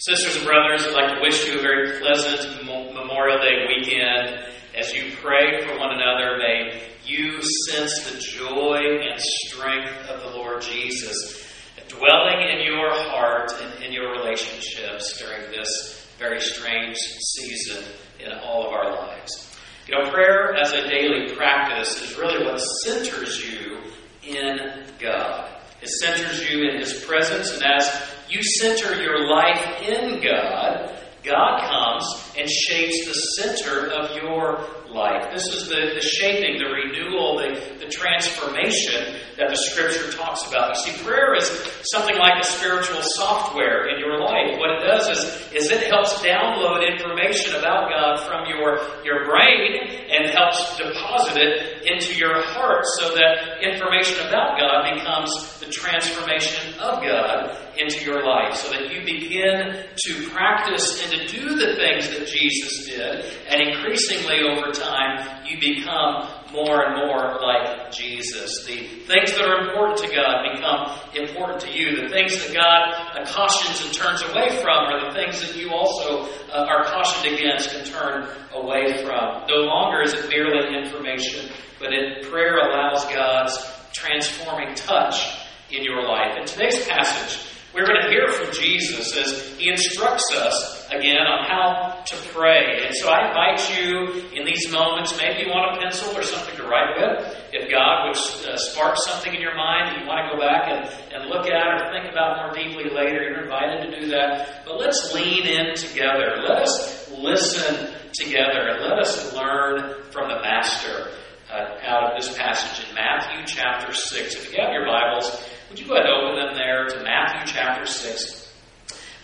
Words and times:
Sisters 0.00 0.36
and 0.36 0.44
brothers, 0.44 0.86
I'd 0.86 0.94
like 0.94 1.16
to 1.16 1.20
wish 1.20 1.44
you 1.48 1.58
a 1.58 1.60
very 1.60 1.98
pleasant 1.98 2.64
Memorial 2.64 3.38
Day 3.38 3.66
weekend. 3.66 4.44
As 4.76 4.94
you 4.94 5.10
pray 5.20 5.66
for 5.66 5.76
one 5.76 5.90
another, 5.90 6.38
may 6.38 6.84
you 7.04 7.42
sense 7.66 8.08
the 8.08 8.20
joy 8.20 8.78
and 8.78 9.20
strength 9.20 10.08
of 10.08 10.20
the 10.20 10.38
Lord 10.38 10.62
Jesus 10.62 11.44
dwelling 11.88 12.48
in 12.48 12.64
your 12.64 12.90
heart 13.10 13.50
and 13.60 13.82
in 13.82 13.92
your 13.92 14.12
relationships 14.12 15.18
during 15.18 15.50
this 15.50 16.06
very 16.16 16.40
strange 16.40 16.96
season 16.96 17.82
in 18.20 18.30
all 18.38 18.68
of 18.68 18.72
our 18.72 18.94
lives. 18.94 19.58
You 19.88 19.98
know, 19.98 20.12
prayer 20.12 20.54
as 20.54 20.70
a 20.74 20.88
daily 20.88 21.34
practice 21.34 22.00
is 22.00 22.16
really 22.16 22.44
what 22.44 22.58
centers 22.58 23.44
you 23.44 23.80
in 24.22 24.84
God. 25.00 25.50
It 25.82 25.88
centers 25.88 26.48
you 26.48 26.68
in 26.68 26.78
His 26.78 27.04
presence, 27.04 27.52
and 27.52 27.64
as 27.64 28.14
you 28.30 28.42
center 28.42 29.00
your 29.00 29.28
life 29.28 29.82
in 29.82 30.22
God, 30.22 30.98
God 31.24 31.60
comes 31.68 32.27
and 32.38 32.48
shapes 32.48 33.06
the 33.06 33.14
center 33.42 33.90
of 33.90 34.16
your 34.22 34.64
life. 34.90 35.30
This 35.32 35.46
is 35.48 35.68
the, 35.68 35.92
the 35.94 36.00
shaping, 36.00 36.58
the 36.58 36.70
renewal, 36.70 37.38
the, 37.38 37.60
the 37.78 37.90
transformation 37.90 39.16
that 39.36 39.50
the 39.50 39.56
Scripture 39.56 40.10
talks 40.12 40.46
about. 40.48 40.76
You 40.76 40.92
see, 40.92 41.04
prayer 41.04 41.34
is 41.34 41.48
something 41.90 42.16
like 42.16 42.40
a 42.40 42.46
spiritual 42.46 43.00
software 43.02 43.88
in 43.88 44.00
your 44.00 44.18
life. 44.18 44.58
What 44.58 44.70
it 44.70 44.86
does 44.86 45.08
is, 45.08 45.52
is 45.52 45.70
it 45.70 45.86
helps 45.88 46.14
download 46.24 46.86
information 46.88 47.54
about 47.54 47.90
God 47.90 48.20
from 48.26 48.46
your, 48.46 48.80
your 49.04 49.26
brain 49.26 50.06
and 50.10 50.30
helps 50.30 50.76
deposit 50.76 51.36
it 51.36 51.86
into 51.86 52.14
your 52.14 52.42
heart 52.42 52.84
so 52.98 53.14
that 53.14 53.62
information 53.62 54.26
about 54.26 54.58
God 54.58 54.94
becomes 54.94 55.60
the 55.60 55.66
transformation 55.66 56.74
of 56.80 57.02
God 57.02 57.56
into 57.78 58.04
your 58.04 58.24
life. 58.24 58.54
So 58.54 58.70
that 58.72 58.90
you 58.90 59.04
begin 59.04 59.84
to 60.06 60.30
practice 60.30 61.02
and 61.04 61.12
to 61.12 61.26
do 61.26 61.54
the 61.56 61.76
things 61.76 62.08
that 62.10 62.27
Jesus 62.32 62.86
did, 62.86 63.24
and 63.48 63.60
increasingly 63.60 64.40
over 64.42 64.70
time, 64.72 65.46
you 65.46 65.58
become 65.58 66.28
more 66.52 66.84
and 66.84 67.06
more 67.06 67.38
like 67.42 67.90
Jesus. 67.92 68.64
The 68.64 68.86
things 69.06 69.32
that 69.32 69.44
are 69.44 69.68
important 69.68 69.98
to 69.98 70.14
God 70.14 70.54
become 70.54 70.98
important 71.14 71.60
to 71.62 71.70
you. 71.70 72.02
The 72.02 72.08
things 72.08 72.38
that 72.44 72.54
God 72.54 72.98
cautions 73.26 73.84
and 73.84 73.94
turns 73.94 74.22
away 74.22 74.48
from 74.60 74.88
are 74.88 75.08
the 75.08 75.14
things 75.14 75.40
that 75.40 75.56
you 75.56 75.70
also 75.70 76.28
uh, 76.50 76.66
are 76.68 76.84
cautioned 76.84 77.34
against 77.34 77.74
and 77.74 77.86
turn 77.86 78.28
away 78.52 79.04
from. 79.04 79.46
No 79.48 79.62
longer 79.62 80.02
is 80.02 80.12
it 80.12 80.28
merely 80.28 80.76
information, 80.76 81.50
but 81.78 81.92
it, 81.92 82.28
prayer 82.30 82.58
allows 82.58 83.04
God's 83.06 83.56
transforming 83.92 84.74
touch 84.74 85.38
in 85.70 85.84
your 85.84 86.02
life. 86.02 86.36
In 86.36 86.46
today's 86.46 86.86
passage, 86.86 87.46
we're 87.74 87.86
going 87.86 88.02
to 88.02 88.08
hear 88.08 88.28
from 88.28 88.52
Jesus 88.52 89.16
as 89.16 89.56
he 89.58 89.70
instructs 89.70 90.34
us 90.34 90.88
again 90.90 91.26
on 91.26 91.44
how 91.46 91.87
to 92.06 92.16
pray. 92.32 92.86
And 92.86 92.94
so 92.94 93.08
I 93.08 93.28
invite 93.28 93.60
you 93.76 94.28
in 94.32 94.44
these 94.44 94.70
moments, 94.72 95.16
maybe 95.18 95.46
you 95.46 95.50
want 95.50 95.76
a 95.76 95.80
pencil 95.80 96.16
or 96.16 96.22
something 96.22 96.56
to 96.56 96.64
write 96.64 96.96
with. 96.96 97.36
If 97.52 97.70
God 97.70 98.08
would 98.08 98.16
uh, 98.16 98.56
spark 98.56 98.96
something 98.98 99.34
in 99.34 99.40
your 99.40 99.54
mind 99.54 100.00
you 100.00 100.06
want 100.06 100.30
to 100.30 100.36
go 100.36 100.40
back 100.40 100.68
and, 100.68 100.88
and 101.12 101.30
look 101.30 101.46
at 101.46 101.80
or 101.80 101.92
think 101.92 102.10
about 102.10 102.36
more 102.38 102.54
deeply 102.54 102.90
later, 102.90 103.22
you're 103.22 103.44
invited 103.44 103.90
to 103.90 104.00
do 104.00 104.08
that. 104.08 104.64
But 104.64 104.78
let's 104.78 105.12
lean 105.14 105.46
in 105.46 105.74
together. 105.74 106.42
Let 106.46 106.62
us 106.62 107.10
listen 107.10 107.94
together 108.12 108.68
and 108.68 108.82
let 108.82 108.98
us 108.98 109.34
learn 109.34 110.02
from 110.10 110.28
the 110.28 110.40
Master 110.40 111.10
uh, 111.50 111.78
out 111.82 112.12
of 112.12 112.20
this 112.20 112.36
passage 112.36 112.88
in 112.88 112.94
Matthew 112.94 113.44
chapter 113.46 113.92
6. 113.92 114.34
If 114.34 114.52
you 114.52 114.62
have 114.62 114.72
your 114.72 114.86
Bibles, 114.86 115.42
would 115.68 115.78
you 115.78 115.86
go 115.86 115.94
ahead 115.94 116.06
and 116.06 116.14
open 116.14 116.46
them 116.46 116.54
there 116.54 116.86
to 116.88 117.02
Matthew 117.02 117.52
chapter 117.52 117.86
6? 117.86 118.52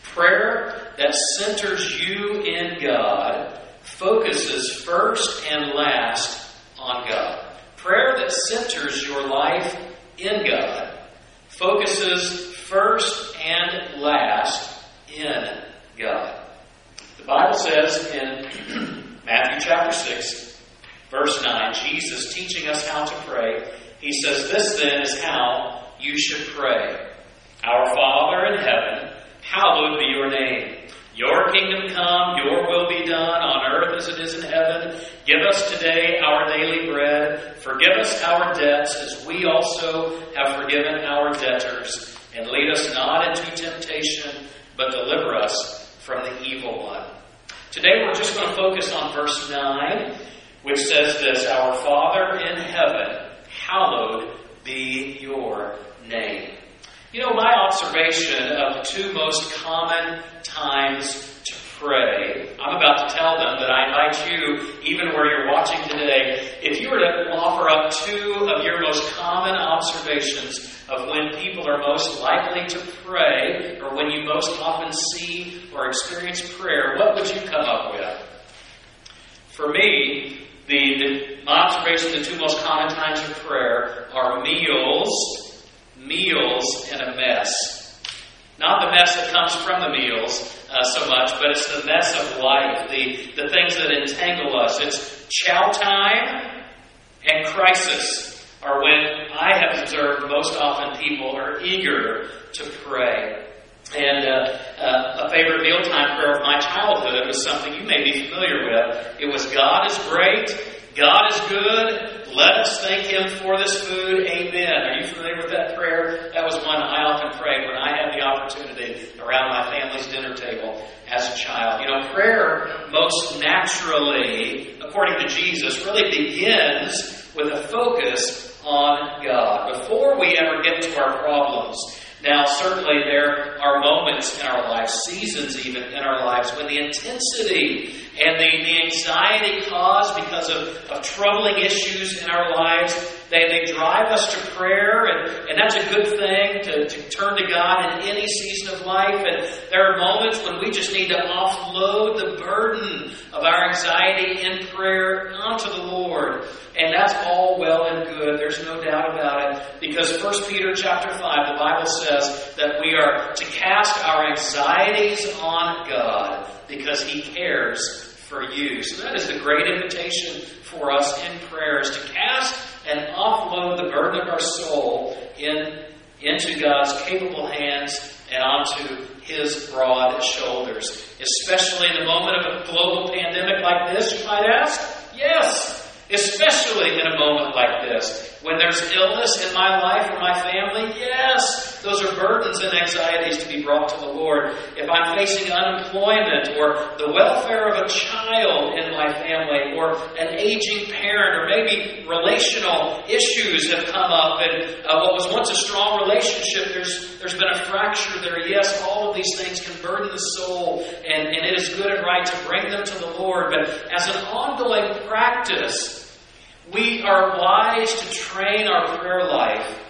Prayer 0.03 0.84
that 0.97 1.14
centers 1.39 2.06
you 2.06 2.42
in 2.42 2.83
God 2.83 3.61
focuses 3.83 4.83
first 4.84 5.45
and 5.50 5.75
last 5.75 6.50
on 6.78 7.06
God. 7.09 7.56
Prayer 7.77 8.16
that 8.19 8.32
centers 8.32 9.06
your 9.06 9.27
life 9.28 9.77
in 10.19 10.47
God 10.47 10.99
focuses 11.49 12.55
first 12.56 13.37
and 13.38 14.00
last 14.00 14.84
in 15.15 15.62
God. 15.99 16.41
The 17.19 17.25
Bible 17.25 17.59
says 17.59 18.06
in 18.12 19.19
Matthew 19.26 19.61
chapter 19.61 19.93
6, 19.93 20.61
verse 21.11 21.43
9, 21.43 21.75
Jesus 21.75 22.34
teaching 22.34 22.69
us 22.69 22.87
how 22.88 23.05
to 23.05 23.15
pray, 23.26 23.72
he 24.00 24.12
says, 24.12 24.50
This 24.50 24.81
then 24.81 25.03
is 25.03 25.21
how 25.21 25.88
you 26.00 26.19
should 26.19 26.47
pray. 26.55 27.11
Our 27.62 27.87
Father 27.94 28.47
in 28.47 28.59
heaven, 28.59 29.16
hallowed 29.43 29.99
be 29.99 30.06
your 30.06 30.31
name. 30.31 30.84
Your 31.16 31.52
kingdom 31.52 31.94
come, 31.94 32.36
your 32.38 32.66
will 32.66 32.88
be 32.88 33.06
done 33.06 33.41
on 33.41 33.70
earth 33.70 33.94
as 33.97 34.08
it 34.08 34.19
is 34.19 34.34
in 34.34 34.42
heaven. 34.42 35.00
Give 35.25 35.41
us 35.48 35.70
today 35.70 36.19
our 36.19 36.48
daily 36.48 36.91
bread. 36.91 37.56
Forgive 37.58 37.92
us 38.00 38.20
our 38.25 38.52
debts 38.52 38.97
as 38.97 39.25
we 39.25 39.44
also 39.44 40.19
have 40.34 40.60
forgiven 40.60 41.04
our 41.04 41.32
debtors. 41.32 42.19
And 42.34 42.48
lead 42.48 42.69
us 42.69 42.92
not 42.94 43.28
into 43.28 43.54
temptation, 43.54 44.47
but 44.76 44.91
deliver 44.91 45.36
us 45.36 45.97
from 46.00 46.25
the 46.25 46.42
evil 46.42 46.84
one. 46.84 47.06
Today 47.70 48.02
we're 48.02 48.14
just 48.14 48.34
going 48.34 48.48
to 48.48 48.56
focus 48.56 48.92
on 48.92 49.12
verse 49.12 49.48
9, 49.48 50.19
which 50.64 50.81
says 50.81 51.20
this 51.20 51.46
Our 51.46 51.76
Father 51.76 52.38
in 52.41 52.56
heaven, 52.56 53.31
hallowed 53.48 54.36
be 54.64 55.19
your 55.20 55.78
name. 56.08 56.54
You 57.12 57.20
know, 57.20 57.31
my 57.34 57.54
observation 57.69 58.42
of 58.56 58.75
the 58.75 58.82
two 58.82 59.12
most 59.12 59.54
common 59.62 60.20
times 60.54 61.42
to 61.44 61.54
pray, 61.78 62.54
I'm 62.60 62.76
about 62.76 63.09
to 63.09 63.15
tell 63.15 63.37
them 63.37 63.59
that 63.60 63.70
I 63.70 63.87
invite 63.88 64.31
you, 64.31 64.72
even 64.82 65.09
where 65.09 65.26
you're 65.26 65.53
watching 65.53 65.82
today, 65.88 66.59
if 66.62 66.81
you 66.81 66.91
were 66.91 66.98
to 66.98 67.31
offer 67.32 67.69
up 67.69 67.92
two 67.92 68.48
of 68.48 68.64
your 68.64 68.81
most 68.81 69.12
common 69.14 69.54
observations 69.54 70.70
of 70.88 71.09
when 71.09 71.34
people 71.37 71.69
are 71.69 71.78
most 71.78 72.20
likely 72.20 72.66
to 72.69 72.78
pray, 73.04 73.78
or 73.81 73.94
when 73.97 74.10
you 74.10 74.25
most 74.25 74.50
often 74.60 74.93
see 74.93 75.69
or 75.75 75.88
experience 75.88 76.41
prayer, 76.59 76.97
what 76.97 77.14
would 77.14 77.28
you 77.28 77.41
come 77.48 77.64
up 77.64 77.93
with? 77.93 78.19
For 79.53 79.69
me, 79.69 80.47
the, 80.66 81.43
the 81.44 81.50
observation, 81.50 82.19
the 82.19 82.25
two 82.25 82.38
most 82.38 82.62
common 82.64 82.94
times 82.94 83.20
of 83.20 83.34
prayer 83.41 84.09
are 84.14 84.43
meals 84.43 85.44
meals 86.04 86.91
in 86.93 87.00
a 87.00 87.16
mess. 87.16 87.74
Not 88.59 88.82
the 88.82 88.91
mess 88.91 89.16
that 89.16 89.32
comes 89.32 89.54
from 89.56 89.81
the 89.81 89.88
meals 89.91 90.56
uh, 90.70 90.82
so 90.84 91.09
much, 91.09 91.32
but 91.41 91.50
it's 91.50 91.66
the 91.66 91.87
mess 91.87 92.15
of 92.15 92.38
life, 92.38 92.88
the, 92.88 93.42
the 93.42 93.48
things 93.48 93.76
that 93.76 93.91
entangle 93.91 94.59
us. 94.59 94.81
It's 94.81 95.26
chow 95.28 95.70
time 95.72 96.62
and 97.28 97.47
crisis 97.47 98.34
are 98.62 98.82
when 98.82 99.28
I 99.32 99.59
have 99.59 99.82
observed 99.82 100.28
most 100.28 100.56
often 100.59 100.97
people 101.03 101.37
are 101.37 101.60
eager 101.60 102.28
to 102.53 102.70
pray. 102.84 103.41
And 103.97 104.26
uh, 104.26 104.59
uh, 104.81 105.26
a 105.26 105.31
favorite 105.31 105.62
mealtime 105.62 106.16
prayer 106.16 106.37
of 106.37 106.43
my 106.43 106.59
childhood 106.59 107.26
was 107.26 107.44
something 107.44 107.75
you 107.75 107.87
may 107.87 108.03
be 108.03 108.26
familiar 108.26 108.70
with. 108.70 109.20
It 109.20 109.26
was 109.26 109.47
God 109.53 109.91
is 109.91 109.98
great, 110.09 110.50
God 110.97 111.31
is 111.31 111.41
good, 111.49 112.34
let 112.34 112.55
us 112.59 112.81
thank 112.81 113.06
Him 113.06 113.28
for 113.43 113.59
this 113.59 113.82
food. 113.82 114.27
Amen. 114.27 114.72
Are 114.72 115.00
you 115.00 115.06
familiar 115.09 115.37
with 115.38 115.50
that 115.50 115.75
prayer? 115.77 116.31
That 116.32 116.44
was 116.44 116.55
one 116.55 116.81
I 116.81 117.03
often 117.03 117.37
prayed 117.41 117.66
when 117.66 117.77
I 117.77 117.97
had 117.97 118.15
the 118.16 118.22
opportunity 118.22 119.09
around 119.19 119.50
my 119.50 119.71
family's 119.71 120.06
dinner 120.06 120.34
table 120.34 120.87
as 121.09 121.34
a 121.34 121.37
child. 121.37 121.81
You 121.81 121.88
know, 121.88 122.15
prayer 122.15 122.88
most 122.93 123.41
naturally, 123.41 124.78
according 124.81 125.19
to 125.19 125.28
Jesus, 125.28 125.84
really 125.84 126.10
begins 126.10 127.28
with 127.34 127.53
a 127.53 127.66
focus 127.69 128.56
on 128.65 129.25
God. 129.25 129.81
Before 129.81 130.19
we 130.21 130.38
ever 130.38 130.62
get 130.62 130.81
to 130.82 131.00
our 131.00 131.19
problems, 131.25 131.76
now, 132.25 132.47
certainly 132.47 133.05
there 133.05 133.61
are 133.61 133.81
moments 133.81 134.41
in 134.41 134.47
our 134.47 134.62
lives, 134.71 134.94
seasons 135.05 135.67
even 135.67 135.82
in 135.82 135.99
our 135.99 136.25
lives, 136.25 136.50
when 136.56 136.69
the 136.69 136.79
intensity 136.79 137.94
and 138.16 138.38
the, 138.38 138.62
the 138.62 138.84
anxiety 138.84 139.69
caused 139.69 140.14
because 140.14 140.49
of, 140.49 140.69
of 140.90 141.02
troubling 141.02 141.58
issues 141.58 142.22
in 142.22 142.31
our 142.31 142.55
lives, 142.55 142.94
they, 143.28 143.49
they 143.49 143.72
drive 143.72 144.06
us 144.12 144.32
to 144.34 144.50
prayer, 144.52 145.06
and, 145.06 145.50
and 145.50 145.58
that's 145.58 145.75
a 145.75 145.93
good 145.93 146.06
thing 146.06 146.62
to, 146.62 146.88
to 146.88 147.08
turn 147.11 147.37
to 147.37 147.46
God 147.49 147.94
in 147.94 148.08
any 148.08 148.28
season 148.28 148.75
of 148.75 148.87
life. 148.87 149.25
And 149.26 149.44
there 149.70 149.93
are 149.93 149.99
moments 149.99 150.44
when 150.44 150.61
we 150.61 150.70
just 150.70 150.93
need 150.93 151.08
to 151.08 151.16
offload 151.16 152.19
the 152.19 152.40
burden 152.40 153.11
of 153.32 153.43
our 153.43 153.69
anxiety 153.69 154.43
in 154.46 154.69
prayer 154.69 155.32
onto 155.34 155.69
the 155.70 155.82
Lord. 155.82 156.44
And 156.76 156.94
that's 156.94 157.14
all 157.26 157.58
well 157.58 157.87
and 157.87 158.06
good. 158.06 158.38
There's 158.38 158.62
no 158.64 158.81
doubt 158.81 159.10
about 159.10 159.56
it. 159.56 159.81
Because 159.81 160.22
1 160.22 160.44
Peter 160.49 160.72
chapter 160.75 161.10
5, 161.10 161.20
the 161.20 161.58
Bible 161.58 161.87
says 161.87 162.55
that 162.56 162.81
we 162.81 162.94
are 162.94 163.32
to 163.32 163.44
cast 163.46 164.05
our 164.05 164.28
anxieties 164.28 165.26
on 165.40 165.88
God 165.88 166.50
because 166.69 167.02
He 167.02 167.22
cares 167.22 168.14
for 168.28 168.43
you. 168.43 168.82
So 168.82 169.02
that 169.02 169.14
is 169.14 169.28
the 169.28 169.38
great 169.38 169.66
invitation 169.66 170.43
for 170.62 170.90
us 170.90 171.22
in 171.25 171.38
prayer 171.49 171.81
is 171.81 171.90
to 171.90 172.08
cast 172.12 172.55
and 172.88 173.00
offload 173.14 173.76
the 173.76 173.90
burden 173.90 174.20
of 174.22 174.28
our 174.28 174.40
soul 174.40 175.16
in, 175.38 175.84
into 176.20 176.61
God's 176.61 176.93
capable 177.02 177.46
hands 177.46 178.14
and 178.32 178.43
onto 178.43 179.06
his 179.22 179.70
broad 179.70 180.22
shoulders. 180.22 180.90
Especially 181.20 181.88
in 181.88 181.94
the 182.00 182.05
moment 182.05 182.37
of 182.38 182.62
a 182.62 182.67
global 182.67 183.08
pandemic 183.08 183.62
like 183.62 183.94
this, 183.94 184.19
you 184.19 184.26
might 184.26 184.44
ask? 184.44 184.81
Yes, 185.14 185.83
especially 186.14 186.94
in 187.00 187.06
a 187.06 187.19
moment 187.19 187.55
like 187.55 187.82
this. 187.82 188.34
When 188.43 188.58
there's 188.58 188.81
illness 188.93 189.40
in 189.46 189.55
my 189.55 189.81
life 189.81 190.11
or 190.11 190.20
my 190.20 190.38
family, 190.38 190.93
yes, 190.99 191.81
those 191.82 192.02
are 192.02 192.14
burdens 192.16 192.61
and 192.61 192.72
anxieties 192.75 193.38
to 193.43 193.49
be 193.49 193.62
brought 193.62 193.88
to 193.88 194.00
the 194.00 194.12
Lord. 194.12 194.56
If 194.76 194.88
I'm 194.88 195.16
facing 195.16 195.50
unemployment 195.50 196.56
or 196.56 196.96
the 196.99 197.12
welfare 197.12 197.72
of 197.72 197.84
a 197.84 197.88
child 197.88 198.78
in 198.78 198.93
my 198.93 199.12
family 199.12 199.76
or 199.76 199.96
an 200.19 200.38
aging 200.38 200.93
parent 200.93 201.40
or 201.40 201.49
maybe 201.49 202.05
relational 202.06 203.02
issues 203.08 203.72
have 203.72 203.87
come 203.87 204.12
up 204.12 204.40
and 204.40 204.84
uh, 204.84 205.00
what 205.00 205.14
was 205.14 205.32
once 205.32 205.50
a 205.50 205.56
strong 205.56 206.00
relationship, 206.06 206.75
there's, 206.75 207.19
there's 207.19 207.34
been 207.34 207.52
a 207.52 207.64
fracture 207.64 208.20
there. 208.20 208.46
Yes, 208.46 208.82
all 208.82 209.10
of 209.10 209.17
these 209.17 209.40
things 209.40 209.60
can 209.60 209.81
burden 209.81 210.10
the 210.12 210.19
soul 210.19 210.84
and, 210.84 211.28
and 211.28 211.46
it 211.46 211.58
is 211.58 211.70
good 211.70 211.93
and 211.93 212.05
right 212.05 212.26
to 212.26 212.37
bring 212.46 212.70
them 212.70 212.84
to 212.84 212.99
the 212.99 213.10
Lord. 213.19 213.52
But 213.52 213.90
as 213.90 214.06
an 214.08 214.25
ongoing 214.26 215.08
practice, 215.08 216.04
we 216.72 217.02
are 217.02 217.38
wise 217.38 217.93
to 217.93 218.11
train 218.14 218.66
our 218.66 218.99
prayer 218.99 219.26
life 219.28 219.81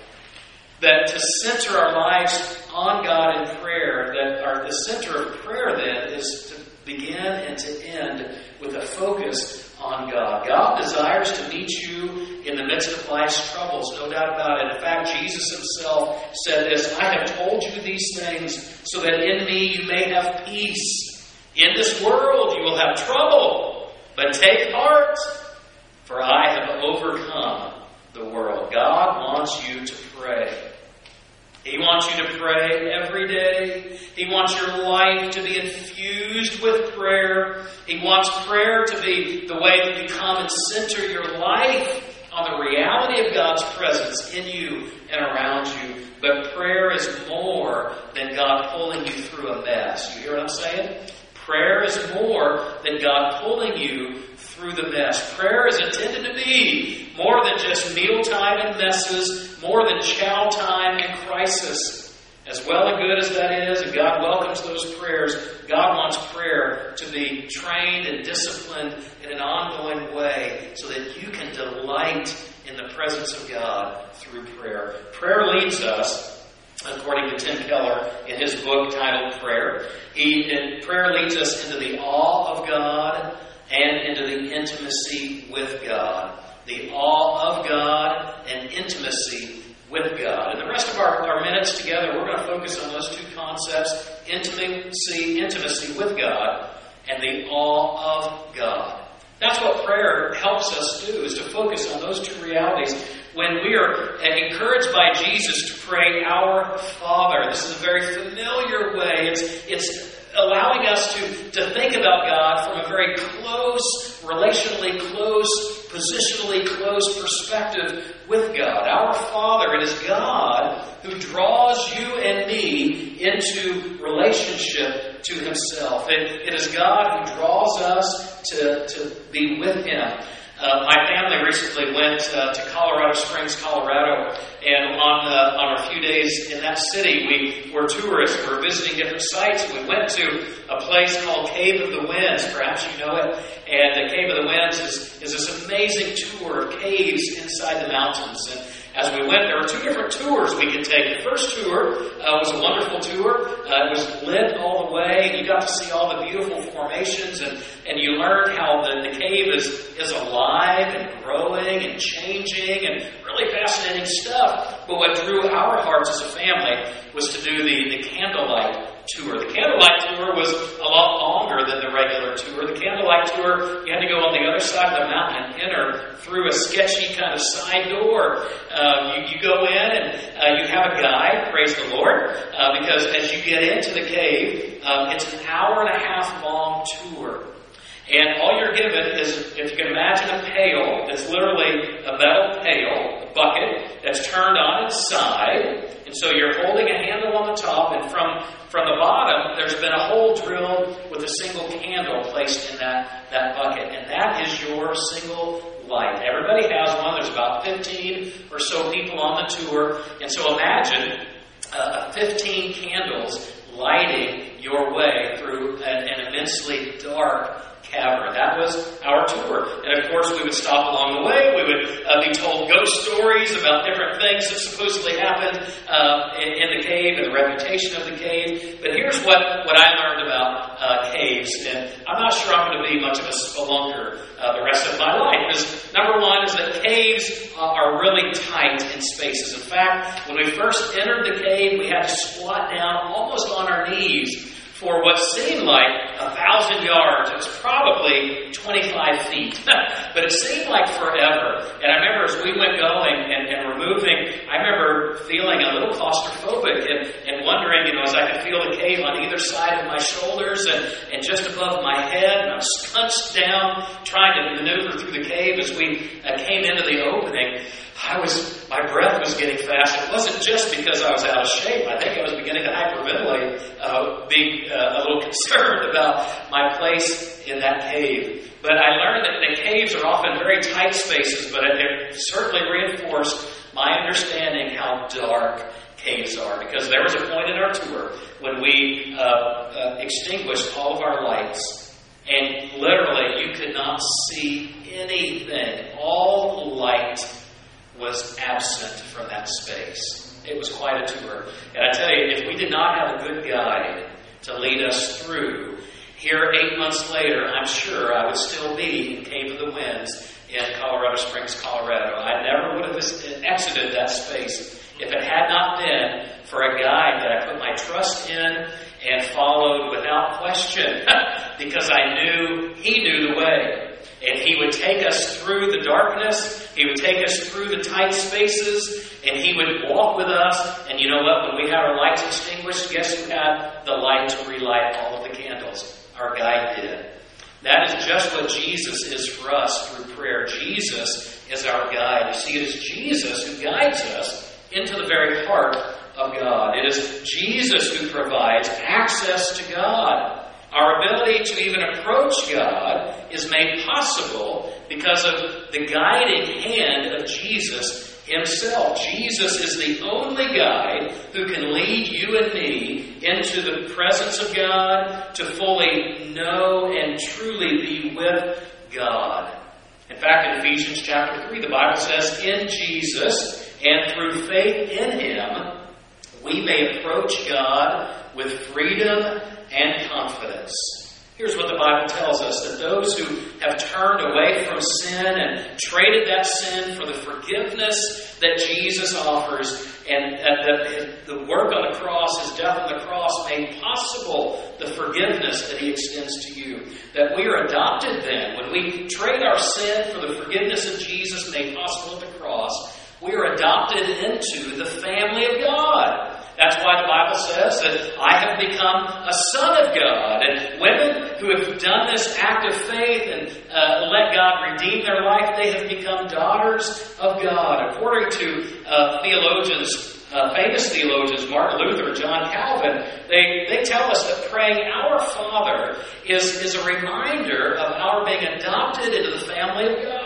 that 0.80 1.06
to 1.08 1.20
center 1.42 1.78
our 1.78 1.92
lives 1.92 2.60
on 2.72 3.04
God 3.04 3.36
in 3.36 3.56
prayer, 3.58 4.12
that 4.12 4.44
our, 4.44 4.64
the 4.64 4.72
center 4.72 5.22
of 5.22 5.38
prayer 5.38 5.76
then 5.76 6.12
is 6.12 6.52
to 6.52 6.60
begin 6.84 7.16
and 7.16 7.56
to 7.56 7.86
end 7.86 8.38
with 8.60 8.74
a 8.74 8.82
focus 8.82 9.74
on 9.80 10.10
God. 10.10 10.46
God 10.46 10.80
desires 10.80 11.32
to 11.32 11.48
meet 11.48 11.70
you 11.70 12.42
in 12.44 12.56
the 12.56 12.64
midst 12.64 12.90
of 12.90 13.08
life's 13.08 13.52
troubles, 13.52 13.92
no 13.94 14.10
doubt 14.10 14.34
about 14.34 14.60
it. 14.60 14.74
In 14.74 14.80
fact, 14.80 15.14
Jesus 15.20 15.50
himself 15.50 16.24
said 16.44 16.64
this 16.64 16.94
I 16.98 17.04
have 17.16 17.36
told 17.36 17.62
you 17.62 17.80
these 17.82 18.18
things 18.18 18.80
so 18.84 19.00
that 19.00 19.14
in 19.14 19.46
me 19.46 19.76
you 19.76 19.86
may 19.86 20.10
have 20.12 20.44
peace. 20.44 21.10
In 21.56 21.74
this 21.76 22.02
world 22.02 22.56
you 22.56 22.62
will 22.62 22.76
have 22.76 22.96
trouble, 23.06 23.92
but 24.16 24.32
take 24.34 24.72
heart. 24.72 25.16
For 26.04 26.22
I 26.22 26.54
have 26.54 26.82
overcome 26.82 27.82
the 28.12 28.24
world. 28.24 28.72
God 28.72 29.18
wants 29.18 29.68
you 29.68 29.86
to 29.86 29.94
pray. 30.16 30.70
He 31.64 31.78
wants 31.78 32.14
you 32.14 32.22
to 32.22 32.38
pray 32.38 32.92
every 32.92 33.26
day. 33.26 33.98
He 34.14 34.26
wants 34.26 34.54
your 34.60 34.86
life 34.86 35.30
to 35.32 35.42
be 35.42 35.58
infused 35.58 36.62
with 36.62 36.92
prayer. 36.92 37.66
He 37.86 38.04
wants 38.04 38.30
prayer 38.46 38.84
to 38.84 39.02
be 39.02 39.46
the 39.46 39.54
way 39.54 39.80
that 39.82 40.02
you 40.02 40.08
come 40.08 40.36
and 40.36 40.50
center 40.50 41.06
your 41.06 41.38
life 41.38 42.28
on 42.34 42.50
the 42.50 42.70
reality 42.70 43.26
of 43.26 43.32
God's 43.32 43.62
presence 43.76 44.34
in 44.34 44.46
you 44.46 44.90
and 45.10 45.24
around 45.24 45.66
you. 45.68 46.04
But 46.20 46.54
prayer 46.54 46.90
is 46.90 47.08
more 47.28 47.94
than 48.14 48.34
God 48.34 48.70
pulling 48.72 49.06
you 49.06 49.12
through 49.12 49.48
a 49.48 49.64
mess. 49.64 50.14
You 50.16 50.22
hear 50.22 50.32
what 50.32 50.42
I'm 50.42 50.48
saying? 50.48 51.06
Prayer 51.32 51.82
is 51.84 51.96
more 52.12 52.74
than 52.84 53.00
God 53.00 53.42
pulling 53.42 53.76
you 53.78 54.20
through 54.54 54.72
the 54.72 54.88
mess. 54.90 55.34
Prayer 55.34 55.66
is 55.66 55.78
intended 55.78 56.24
to 56.24 56.34
be 56.34 57.08
more 57.16 57.44
than 57.44 57.58
just 57.58 57.94
mealtime 57.94 58.60
and 58.64 58.78
messes, 58.78 59.60
more 59.60 59.88
than 59.88 60.00
chow 60.00 60.48
time 60.48 60.98
and 60.98 61.18
crisis. 61.28 62.02
As 62.46 62.64
well 62.66 62.88
and 62.88 62.98
good 62.98 63.18
as 63.18 63.30
that 63.36 63.70
is, 63.70 63.80
and 63.80 63.94
God 63.94 64.22
welcomes 64.22 64.62
those 64.62 64.94
prayers, 64.96 65.34
God 65.66 65.96
wants 65.96 66.18
prayer 66.26 66.94
to 66.98 67.10
be 67.10 67.46
trained 67.48 68.06
and 68.06 68.22
disciplined 68.22 69.02
in 69.22 69.32
an 69.32 69.40
ongoing 69.40 70.14
way 70.14 70.72
so 70.74 70.88
that 70.88 71.20
you 71.20 71.30
can 71.30 71.54
delight 71.54 72.36
in 72.68 72.76
the 72.76 72.92
presence 72.94 73.32
of 73.32 73.48
God 73.48 74.12
through 74.14 74.44
prayer. 74.58 74.94
Prayer 75.12 75.46
leads 75.54 75.80
us, 75.80 76.46
according 76.86 77.30
to 77.30 77.36
Tim 77.38 77.62
Keller 77.66 78.12
in 78.28 78.38
his 78.38 78.56
book 78.56 78.92
titled 78.92 79.40
Prayer, 79.40 79.88
he, 80.14 80.80
prayer 80.84 81.14
leads 81.14 81.36
us 81.36 81.64
into 81.64 81.78
the 81.78 81.98
awe 81.98 82.58
of 82.58 82.68
God 82.68 83.38
and 83.74 84.08
into 84.08 84.26
the 84.26 84.54
intimacy 84.54 85.48
with 85.52 85.82
God. 85.84 86.38
The 86.66 86.90
awe 86.90 87.58
of 87.58 87.68
God 87.68 88.46
and 88.46 88.70
intimacy 88.70 89.62
with 89.90 90.18
God. 90.18 90.52
And 90.52 90.60
the 90.60 90.68
rest 90.68 90.92
of 90.92 90.98
our, 90.98 91.26
our 91.26 91.40
minutes 91.42 91.78
together, 91.78 92.12
we're 92.14 92.26
going 92.26 92.38
to 92.38 92.46
focus 92.46 92.82
on 92.82 92.92
those 92.92 93.14
two 93.16 93.26
concepts 93.34 94.10
intimacy, 94.28 95.40
intimacy 95.40 95.98
with 95.98 96.16
God, 96.16 96.70
and 97.08 97.22
the 97.22 97.48
awe 97.50 98.22
of 98.22 98.54
God. 98.54 99.08
That's 99.40 99.60
what 99.60 99.84
prayer 99.84 100.32
helps 100.34 100.72
us 100.78 101.04
do, 101.06 101.22
is 101.22 101.34
to 101.34 101.42
focus 101.44 101.92
on 101.92 102.00
those 102.00 102.26
two 102.26 102.42
realities. 102.42 102.94
When 103.34 103.56
we 103.64 103.74
are 103.74 104.16
encouraged 104.22 104.92
by 104.92 105.12
Jesus 105.12 105.70
to 105.70 105.86
pray, 105.86 106.22
Our 106.24 106.78
Father, 106.78 107.50
this 107.50 107.68
is 107.68 107.76
a 107.76 107.84
very 107.84 108.14
familiar 108.14 108.96
way. 108.96 109.28
It's, 109.28 109.42
it's 109.66 110.13
allowing 110.36 110.86
us 110.86 111.14
to, 111.14 111.50
to 111.52 111.70
think 111.70 111.94
about 111.94 112.26
God 112.26 112.66
from 112.66 112.84
a 112.84 112.88
very 112.88 113.14
close, 113.16 114.20
relationally 114.22 114.98
close, 114.98 115.48
positionally 115.88 116.66
close 116.66 117.20
perspective 117.20 118.14
with 118.28 118.56
God. 118.56 118.88
Our 118.88 119.14
Father, 119.14 119.74
it 119.74 119.82
is 119.82 119.94
God 120.00 120.88
who 121.02 121.18
draws 121.18 121.94
you 121.96 122.06
and 122.16 122.46
me 122.48 123.22
into 123.22 123.98
relationship 124.02 125.22
to 125.22 125.34
Himself. 125.34 126.06
It, 126.08 126.48
it 126.48 126.54
is 126.54 126.68
God 126.68 127.28
who 127.28 127.36
draws 127.36 127.80
us 127.82 128.42
to, 128.50 128.86
to 128.86 129.16
be 129.30 129.58
with 129.60 129.84
Him. 129.84 130.18
Uh, 130.60 130.86
my 130.86 131.06
family 131.08 131.44
recently 131.44 131.92
went 131.94 132.22
uh, 132.32 132.52
to 132.52 132.62
Colorado 132.70 133.12
Springs, 133.14 133.60
Colorado, 133.60 134.38
and 134.64 134.94
on 135.00 135.26
uh, 135.26 135.58
on 135.58 135.78
a 135.78 135.90
few 135.90 136.00
days 136.00 136.52
in 136.52 136.60
that 136.60 136.78
city, 136.78 137.26
we 137.26 137.72
were 137.72 137.88
tourists. 137.88 138.38
We 138.38 138.54
were 138.54 138.62
visiting 138.62 138.96
different 138.96 139.22
sites. 139.22 139.66
We 139.72 139.84
went 139.84 140.08
to 140.10 140.46
a 140.70 140.80
place 140.80 141.22
called 141.24 141.50
Cave 141.50 141.80
of 141.82 141.90
the 141.90 142.06
Winds. 142.06 142.46
Perhaps 142.52 142.86
you 142.86 143.04
know 143.04 143.16
it. 143.16 143.34
And 143.66 143.96
the 143.98 144.14
Cave 144.14 144.30
of 144.30 144.44
the 144.44 144.46
Winds 144.46 144.78
is, 144.78 145.22
is 145.22 145.32
this 145.32 145.64
amazing 145.64 146.38
tour 146.38 146.68
of 146.68 146.80
caves 146.80 147.36
inside 147.36 147.84
the 147.84 147.88
mountains. 147.88 148.40
And 148.52 148.60
as 148.94 149.10
we 149.10 149.26
went, 149.26 149.50
there 149.50 149.58
were 149.58 149.66
two 149.66 149.82
different 149.82 150.12
tours 150.12 150.54
we 150.54 150.70
could 150.70 150.84
take. 150.84 151.18
The 151.18 151.22
first 151.24 151.56
tour 151.58 151.98
uh, 152.22 152.38
was 152.38 152.52
a 152.54 152.62
wonderful 152.62 153.00
tour. 153.00 153.48
Uh, 153.66 153.86
it 153.86 153.90
was 153.90 154.22
lit 154.22 154.56
all 154.56 154.86
the 154.86 154.92
way, 154.94 155.30
and 155.30 155.38
you 155.38 155.46
got 155.46 155.62
to 155.62 155.68
see 155.68 155.90
all 155.90 156.14
the 156.14 156.22
beautiful 156.30 156.62
formations, 156.70 157.40
and, 157.40 157.58
and 157.90 157.98
you 157.98 158.12
learned 158.22 158.56
how 158.56 158.86
the, 158.86 159.10
the 159.10 159.18
cave 159.18 159.52
is, 159.52 159.66
is 159.98 160.12
alive 160.12 160.94
and 160.94 161.24
growing 161.24 161.90
and 161.90 161.98
changing 161.98 162.86
and 162.86 163.02
really 163.26 163.50
fascinating 163.50 164.06
stuff. 164.06 164.86
But 164.86 164.96
what 164.96 165.18
drew 165.26 165.42
our 165.42 165.82
hearts 165.82 166.10
as 166.10 166.22
a 166.22 166.30
family 166.38 166.86
was 167.14 167.34
to 167.34 167.42
do 167.42 167.64
the, 167.66 167.98
the 167.98 168.02
candlelight 168.08 168.94
tour. 169.08 169.42
The 169.42 169.52
candlelight 169.52 170.00
tour 170.14 170.38
was 170.38 170.54
a 170.78 170.86
lot 170.86 171.18
longer 171.18 171.66
than 171.66 171.82
the 171.82 171.90
regular 171.90 172.36
tour. 173.04 173.44
Tour, 173.44 173.86
you 173.86 173.92
had 173.92 174.00
to 174.00 174.08
go 174.08 174.20
on 174.24 174.32
the 174.32 174.48
other 174.48 174.60
side 174.60 174.92
of 174.92 175.06
the 175.06 175.10
mountain 175.12 175.52
and 175.52 175.62
enter 175.62 176.16
through 176.18 176.48
a 176.48 176.52
sketchy 176.52 177.14
kind 177.14 177.34
of 177.34 177.40
side 177.40 177.88
door. 177.88 178.46
Um, 178.72 179.20
you, 179.20 179.36
you, 179.36 179.42
go 179.42 179.64
in 179.66 179.76
and 179.76 180.06
uh, 180.38 180.60
you 180.60 180.66
have 180.68 180.92
a 180.92 181.00
guide, 181.00 181.52
praise 181.52 181.74
the 181.74 181.94
Lord, 181.94 182.30
uh, 182.30 182.80
because 182.80 183.06
as 183.06 183.32
you 183.32 183.42
get 183.44 183.62
into 183.62 183.92
the 183.94 184.06
cave, 184.06 184.82
um, 184.84 185.10
it's 185.10 185.32
an 185.32 185.46
hour 185.46 185.84
and 185.84 185.94
a 185.94 185.98
half 185.98 186.42
long 186.42 186.84
tour. 186.84 187.44
And 188.08 188.40
all 188.40 188.58
you're 188.58 188.74
given 188.74 189.18
is, 189.18 189.56
if 189.56 189.70
you 189.70 189.76
can 189.76 189.86
imagine 189.88 190.28
a 190.28 190.42
pail, 190.42 191.08
it's 191.08 191.28
literally 191.30 192.04
a 192.04 192.12
metal 192.18 192.60
pail, 192.62 193.13
bucket, 193.34 194.00
that's 194.02 194.26
turned 194.30 194.58
on 194.58 194.86
its 194.86 195.08
side. 195.08 195.90
And 196.06 196.14
so 196.16 196.30
you're 196.30 196.54
holding 196.64 196.86
a 196.86 196.98
handle 196.98 197.36
on 197.36 197.54
the 197.54 197.60
top, 197.60 197.92
and 197.92 198.10
from, 198.10 198.42
from 198.68 198.86
the 198.86 198.96
bottom, 199.00 199.56
there's 199.56 199.74
been 199.76 199.92
a 199.92 200.08
hole 200.08 200.34
drilled 200.34 201.10
with 201.10 201.24
a 201.24 201.28
single 201.28 201.68
candle 201.68 202.22
placed 202.30 202.70
in 202.70 202.78
that, 202.78 203.28
that 203.30 203.56
bucket. 203.56 203.92
And 203.92 204.10
that 204.10 204.46
is 204.46 204.62
your 204.62 204.94
single 204.94 205.74
light. 205.88 206.22
Everybody 206.22 206.72
has 206.72 206.94
one. 207.02 207.14
There's 207.20 207.32
about 207.32 207.64
15 207.64 208.50
or 208.50 208.58
so 208.58 208.92
people 208.92 209.20
on 209.20 209.44
the 209.44 209.56
tour. 209.56 210.00
And 210.20 210.30
so 210.30 210.54
imagine 210.54 211.26
uh, 211.72 212.12
15 212.12 212.74
candles 212.74 213.52
lighting 213.74 214.62
your 214.62 214.94
way 214.94 215.36
through 215.38 215.82
an, 215.82 216.08
an 216.08 216.26
immensely 216.28 216.96
dark 217.02 217.73
cavern. 217.90 218.32
That 218.34 218.58
was 218.58 218.74
our 219.02 219.26
tour. 219.26 219.68
And 219.84 220.02
of 220.02 220.10
course, 220.10 220.30
we 220.32 220.42
would 220.42 220.54
stop 220.54 220.92
along 220.92 221.20
the 221.20 221.24
way. 221.28 221.54
We 221.54 221.64
would 221.68 221.84
uh, 222.06 222.20
be 222.24 222.32
told 222.34 222.68
ghost 222.68 223.04
stories 223.04 223.54
about 223.54 223.86
different 223.86 224.20
things 224.20 224.48
that 224.50 224.58
supposedly 224.58 225.18
happened 225.18 225.62
uh, 225.88 226.40
in, 226.40 226.50
in, 226.52 226.68
the 226.78 226.82
cave 226.82 227.18
and 227.18 227.30
the 227.30 227.34
reputation 227.34 228.00
of 228.00 228.04
the 228.10 228.16
cave. 228.16 228.80
But 228.80 228.92
here's 228.92 229.20
what, 229.22 229.38
what 229.66 229.76
I 229.76 229.88
learned 230.00 230.26
about 230.26 230.80
uh, 230.80 231.12
caves. 231.12 231.52
And 231.66 231.90
I'm 232.08 232.20
not 232.20 232.32
sure 232.32 232.52
I'm 232.52 232.72
going 232.72 232.82
to 232.82 232.88
be 232.88 233.00
much 233.00 233.18
of 233.20 233.26
a 233.26 233.36
spelunker 233.36 234.24
uh, 234.40 234.56
the 234.58 234.64
rest 234.64 234.86
of 234.90 234.98
my 234.98 235.16
life. 235.16 235.40
Because 235.48 235.92
number 235.94 236.20
one 236.20 236.44
is 236.44 236.52
that 236.54 236.82
caves 236.82 237.52
are 237.56 238.00
really 238.00 238.32
tight 238.32 238.82
in 238.94 239.00
spaces. 239.00 239.54
In 239.54 239.60
fact, 239.60 240.28
when 240.28 240.36
we 240.36 240.50
first 240.50 240.96
entered 240.96 241.24
the 241.26 241.42
cave, 241.42 241.78
we 241.78 241.88
had 241.88 242.02
to 242.02 242.16
squat 242.16 242.74
down 242.74 243.12
almost 243.14 243.48
on 243.48 243.70
our 243.70 243.88
knees 243.88 244.53
for 244.74 245.04
what 245.06 245.18
seemed 245.38 245.62
like 245.62 246.18
a 246.18 246.34
thousand 246.34 246.82
yards. 246.82 247.30
It 247.30 247.36
was 247.36 247.58
probably 247.62 248.50
25 248.50 249.30
feet, 249.30 249.54
but 250.14 250.24
it 250.24 250.32
seemed 250.32 250.68
like 250.68 250.90
forever. 250.98 251.62
And 251.78 251.86
I 251.86 252.02
remember 252.02 252.26
as 252.26 252.34
we 252.42 252.58
went 252.58 252.74
going 252.82 253.14
and, 253.14 253.46
and 253.54 253.58
were 253.70 253.78
moving, 253.78 254.34
I 254.50 254.58
remember 254.58 255.22
feeling 255.30 255.62
a 255.62 255.78
little 255.78 255.94
claustrophobic 255.94 256.90
and, 256.90 257.06
and 257.06 257.46
wondering, 257.46 257.86
you 257.86 257.94
know, 257.94 258.02
as 258.02 258.18
I 258.18 258.32
could 258.32 258.42
feel 258.42 258.58
the 258.66 258.76
cave 258.76 258.98
on 258.98 259.22
either 259.22 259.38
side 259.38 259.78
of 259.78 259.86
my 259.86 259.98
shoulders 259.98 260.66
and, 260.66 260.82
and 261.14 261.22
just 261.22 261.46
above 261.46 261.78
my 261.86 262.02
head, 262.10 262.42
and 262.42 262.50
I 262.50 262.56
was 262.56 262.74
hunched 262.90 263.30
down 263.38 263.86
trying 264.02 264.34
to 264.42 264.58
maneuver 264.58 264.98
through 264.98 265.22
the 265.22 265.28
cave 265.28 265.58
as 265.62 265.70
we 265.78 266.18
uh, 266.26 266.34
came 266.42 266.66
into 266.66 266.82
the 266.82 266.98
opening. 267.06 267.62
I 268.06 268.20
was, 268.20 268.68
my 268.68 268.84
breath 268.92 269.18
was 269.18 269.34
getting 269.34 269.56
fast. 269.56 269.96
It 269.96 270.12
wasn't 270.12 270.42
just 270.42 270.76
because 270.76 271.00
I 271.00 271.10
was 271.10 271.24
out 271.24 271.42
of 271.42 271.48
shape. 271.48 271.88
I 271.88 271.98
think 271.98 272.18
I 272.18 272.22
was 272.22 272.34
beginning 272.34 272.64
to 272.64 272.70
hyperventilate, 272.70 273.80
uh, 273.80 274.26
being 274.28 274.70
uh, 274.70 274.96
a 274.96 274.98
little 275.00 275.22
concerned 275.30 275.88
about 275.88 276.50
my 276.50 276.76
place 276.76 277.42
in 277.46 277.60
that 277.60 277.90
cave. 277.90 278.52
But 278.60 278.72
I 278.72 278.96
learned 278.96 279.24
that 279.24 279.40
the 279.40 279.62
caves 279.62 279.94
are 279.94 280.06
often 280.06 280.38
very 280.38 280.60
tight 280.60 280.94
spaces, 280.94 281.50
but 281.50 281.64
it 281.64 282.14
certainly 282.14 282.60
reinforced 282.70 283.48
my 283.74 283.98
understanding 284.00 284.76
how 284.76 285.06
dark 285.08 285.72
caves 285.96 286.36
are. 286.36 286.58
Because 286.58 286.90
there 286.90 287.02
was 287.02 287.14
a 287.14 287.26
point 287.32 287.48
in 287.48 287.56
our 287.56 287.72
tour 287.72 288.12
when 288.40 288.60
we 288.60 289.16
uh, 289.18 289.22
uh 289.22 289.96
extinguished 289.98 290.76
all 290.76 290.96
of 290.96 291.00
our 291.00 291.24
lights, 291.24 291.96
and 292.28 292.80
literally 292.80 293.46
you 293.46 293.54
could 293.54 293.72
not 293.72 294.00
see 294.28 294.74
anything. 294.92 295.96
All 295.98 296.76
light 296.76 297.18
was 297.98 298.36
absent 298.38 299.00
from 299.10 299.28
that 299.28 299.48
space. 299.48 300.34
It 300.46 300.58
was 300.58 300.70
quite 300.70 301.02
a 301.02 301.06
tour. 301.06 301.44
And 301.74 301.84
I 301.84 301.92
tell 301.92 302.10
you, 302.10 302.36
if 302.36 302.46
we 302.46 302.56
did 302.56 302.70
not 302.70 302.98
have 302.98 303.20
a 303.20 303.28
good 303.28 303.48
guide 303.48 304.10
to 304.42 304.58
lead 304.58 304.82
us 304.82 305.22
through, 305.22 305.78
here 306.16 306.52
eight 306.52 306.78
months 306.78 307.10
later, 307.12 307.44
I'm 307.44 307.66
sure 307.66 308.14
I 308.14 308.26
would 308.26 308.36
still 308.36 308.76
be 308.76 309.18
in 309.18 309.24
Cave 309.24 309.52
of 309.52 309.58
the 309.58 309.72
Winds 309.72 310.32
in 310.48 310.62
Colorado 310.78 311.16
Springs, 311.16 311.60
Colorado. 311.60 312.16
I 312.16 312.42
never 312.42 312.76
would 312.76 312.94
have 312.94 313.44
exited 313.44 313.94
that 313.94 314.10
space 314.10 314.80
if 315.00 315.10
it 315.10 315.24
had 315.24 315.48
not 315.48 315.78
been 315.78 316.44
for 316.44 316.62
a 316.62 316.80
guide 316.80 317.20
that 317.20 317.32
I 317.32 317.46
put 317.46 317.58
my 317.58 317.74
trust 317.74 318.30
in 318.30 318.68
and 319.06 319.24
followed 319.32 319.90
without 319.90 320.38
question 320.38 321.04
because 321.58 321.90
I 321.90 322.14
knew 322.14 322.74
he 322.76 323.02
knew 323.02 323.28
the 323.28 323.36
way. 323.36 323.93
And 324.26 324.38
he 324.38 324.56
would 324.56 324.72
take 324.72 325.06
us 325.06 325.42
through 325.42 325.70
the 325.70 325.82
darkness, 325.84 326.72
he 326.74 326.86
would 326.86 326.96
take 326.96 327.22
us 327.24 327.48
through 327.48 327.68
the 327.68 327.82
tight 327.82 328.14
spaces, 328.14 329.12
and 329.26 329.36
he 329.36 329.54
would 329.54 329.90
walk 329.90 330.16
with 330.16 330.28
us. 330.28 330.88
And 330.88 330.98
you 330.98 331.08
know 331.08 331.22
what? 331.22 331.52
When 331.52 331.62
we 331.62 331.70
had 331.70 331.80
our 331.80 331.96
lights 331.96 332.22
extinguished, 332.24 332.90
guess 332.90 333.14
who 333.14 333.30
had 333.30 333.84
the 333.84 333.92
light 333.92 334.30
to 334.30 334.48
relight 334.48 334.96
all 334.96 335.22
of 335.22 335.30
the 335.30 335.36
candles? 335.36 336.08
Our 336.18 336.34
guide 336.36 336.76
did. 336.76 337.10
That 337.62 337.88
is 337.88 338.04
just 338.04 338.32
what 338.34 338.50
Jesus 338.50 339.10
is 339.10 339.28
for 339.28 339.54
us 339.54 339.90
through 339.90 340.14
prayer. 340.14 340.46
Jesus 340.46 341.40
is 341.50 341.66
our 341.66 341.92
guide. 341.92 342.34
You 342.34 342.40
see, 342.40 342.56
it 342.58 342.68
is 342.68 342.82
Jesus 342.82 343.46
who 343.46 343.62
guides 343.62 344.00
us 344.02 344.54
into 344.72 344.96
the 344.96 345.06
very 345.06 345.46
heart 345.46 345.76
of 346.16 346.34
God. 346.34 346.76
It 346.76 346.86
is 346.86 347.22
Jesus 347.24 347.96
who 347.96 348.08
provides 348.08 348.68
access 348.68 349.56
to 349.58 349.72
God. 349.72 350.43
Our 350.74 351.02
ability 351.02 351.44
to 351.44 351.62
even 351.62 351.82
approach 351.82 352.34
God 352.52 353.32
is 353.32 353.48
made 353.48 353.84
possible 353.86 354.72
because 354.88 355.24
of 355.24 355.70
the 355.70 355.86
guiding 355.86 356.60
hand 356.62 357.14
of 357.14 357.26
Jesus 357.28 358.12
himself. 358.26 358.98
Jesus 359.00 359.60
is 359.60 359.78
the 359.78 360.04
only 360.04 360.46
guide 360.46 361.12
who 361.32 361.46
can 361.46 361.72
lead 361.72 362.08
you 362.08 362.38
and 362.38 362.52
me 362.54 363.18
into 363.22 363.62
the 363.62 363.94
presence 363.94 364.40
of 364.40 364.54
God 364.54 365.34
to 365.34 365.44
fully 365.44 366.32
know 366.34 366.92
and 366.92 367.20
truly 367.20 367.82
be 367.82 368.16
with 368.16 368.70
God. 368.92 369.56
In 370.10 370.16
fact, 370.16 370.48
in 370.48 370.60
Ephesians 370.60 371.02
chapter 371.02 371.48
3, 371.48 371.60
the 371.60 371.68
Bible 371.68 372.00
says, 372.00 372.40
In 372.42 372.68
Jesus 372.68 373.70
and 373.84 374.12
through 374.12 374.46
faith 374.46 374.90
in 374.90 375.18
Him, 375.18 375.78
we 376.44 376.64
may 376.64 376.98
approach 376.98 377.48
God 377.48 378.14
with 378.34 378.52
freedom 378.66 379.40
and 379.74 380.08
confidence. 380.08 380.72
Here's 381.36 381.56
what 381.56 381.66
the 381.66 381.74
Bible 381.74 382.06
tells 382.06 382.40
us 382.40 382.62
that 382.62 382.78
those 382.78 383.18
who 383.18 383.24
have 383.58 383.76
turned 383.76 384.20
away 384.22 384.64
from 384.66 384.80
sin 384.80 385.26
and 385.26 385.76
traded 385.80 386.28
that 386.28 386.46
sin 386.46 386.94
for 386.94 387.06
the 387.06 387.12
forgiveness 387.12 388.38
that 388.40 388.62
Jesus 388.64 389.16
offers, 389.16 389.68
and 390.08 390.38
the, 390.38 391.16
the 391.26 391.38
work 391.48 391.74
on 391.74 391.90
the 391.90 391.98
cross, 391.98 392.38
his 392.40 392.58
death 392.58 392.78
on 392.78 392.98
the 392.98 393.04
cross, 393.04 393.48
made 393.48 393.74
possible 393.80 394.62
the 394.78 394.86
forgiveness 394.86 395.68
that 395.68 395.78
he 395.78 395.90
extends 395.90 396.44
to 396.46 396.52
you. 396.52 396.86
That 397.14 397.34
we 397.36 397.46
are 397.46 397.64
adopted 397.64 398.22
then. 398.22 398.56
When 398.56 398.70
we 398.70 399.08
trade 399.08 399.42
our 399.42 399.58
sin 399.58 400.14
for 400.14 400.24
the 400.24 400.34
forgiveness 400.34 400.92
of 400.92 401.00
Jesus 401.00 401.50
made 401.50 401.74
possible 401.74 402.20
at 402.20 402.30
the 402.30 402.38
cross, 402.38 402.96
we 403.20 403.32
are 403.32 403.54
adopted 403.54 404.08
into 404.08 404.76
the 404.76 404.86
family 404.86 405.46
of 405.46 405.64
God. 405.64 406.33
That's 406.56 406.76
why 406.84 407.02
the 407.02 407.08
Bible 407.08 407.38
says 407.38 407.82
that 407.82 408.14
I 408.20 408.38
have 408.38 408.58
become 408.58 409.02
a 409.04 409.34
son 409.52 409.74
of 409.82 409.94
God. 409.94 410.42
And 410.42 410.80
women 410.80 411.38
who 411.40 411.50
have 411.50 411.78
done 411.80 412.06
this 412.12 412.36
act 412.38 412.66
of 412.66 412.74
faith 412.74 413.22
and 413.26 413.48
uh, 413.72 414.06
let 414.10 414.34
God 414.34 414.70
redeem 414.70 415.04
their 415.04 415.22
life, 415.24 415.56
they 415.56 415.72
have 415.72 415.88
become 415.88 416.26
daughters 416.28 417.14
of 417.18 417.42
God. 417.42 417.90
According 417.90 418.30
to 418.38 418.86
uh, 418.86 419.22
theologians, 419.22 420.22
uh, 420.32 420.54
famous 420.54 420.92
theologians, 420.92 421.50
Martin 421.50 421.80
Luther, 421.80 422.14
John 422.14 422.50
Calvin, 422.52 423.02
they, 423.28 423.66
they 423.68 423.82
tell 423.82 424.10
us 424.10 424.22
that 424.26 424.50
praying 424.50 424.78
Our 424.86 425.18
Father 425.20 425.96
is, 426.24 426.62
is 426.62 426.76
a 426.76 426.84
reminder 426.86 427.74
of 427.74 427.92
our 427.92 428.24
being 428.24 428.44
adopted 428.44 429.12
into 429.12 429.38
the 429.38 429.44
family 429.46 429.86
of 429.86 430.02
God. 430.04 430.23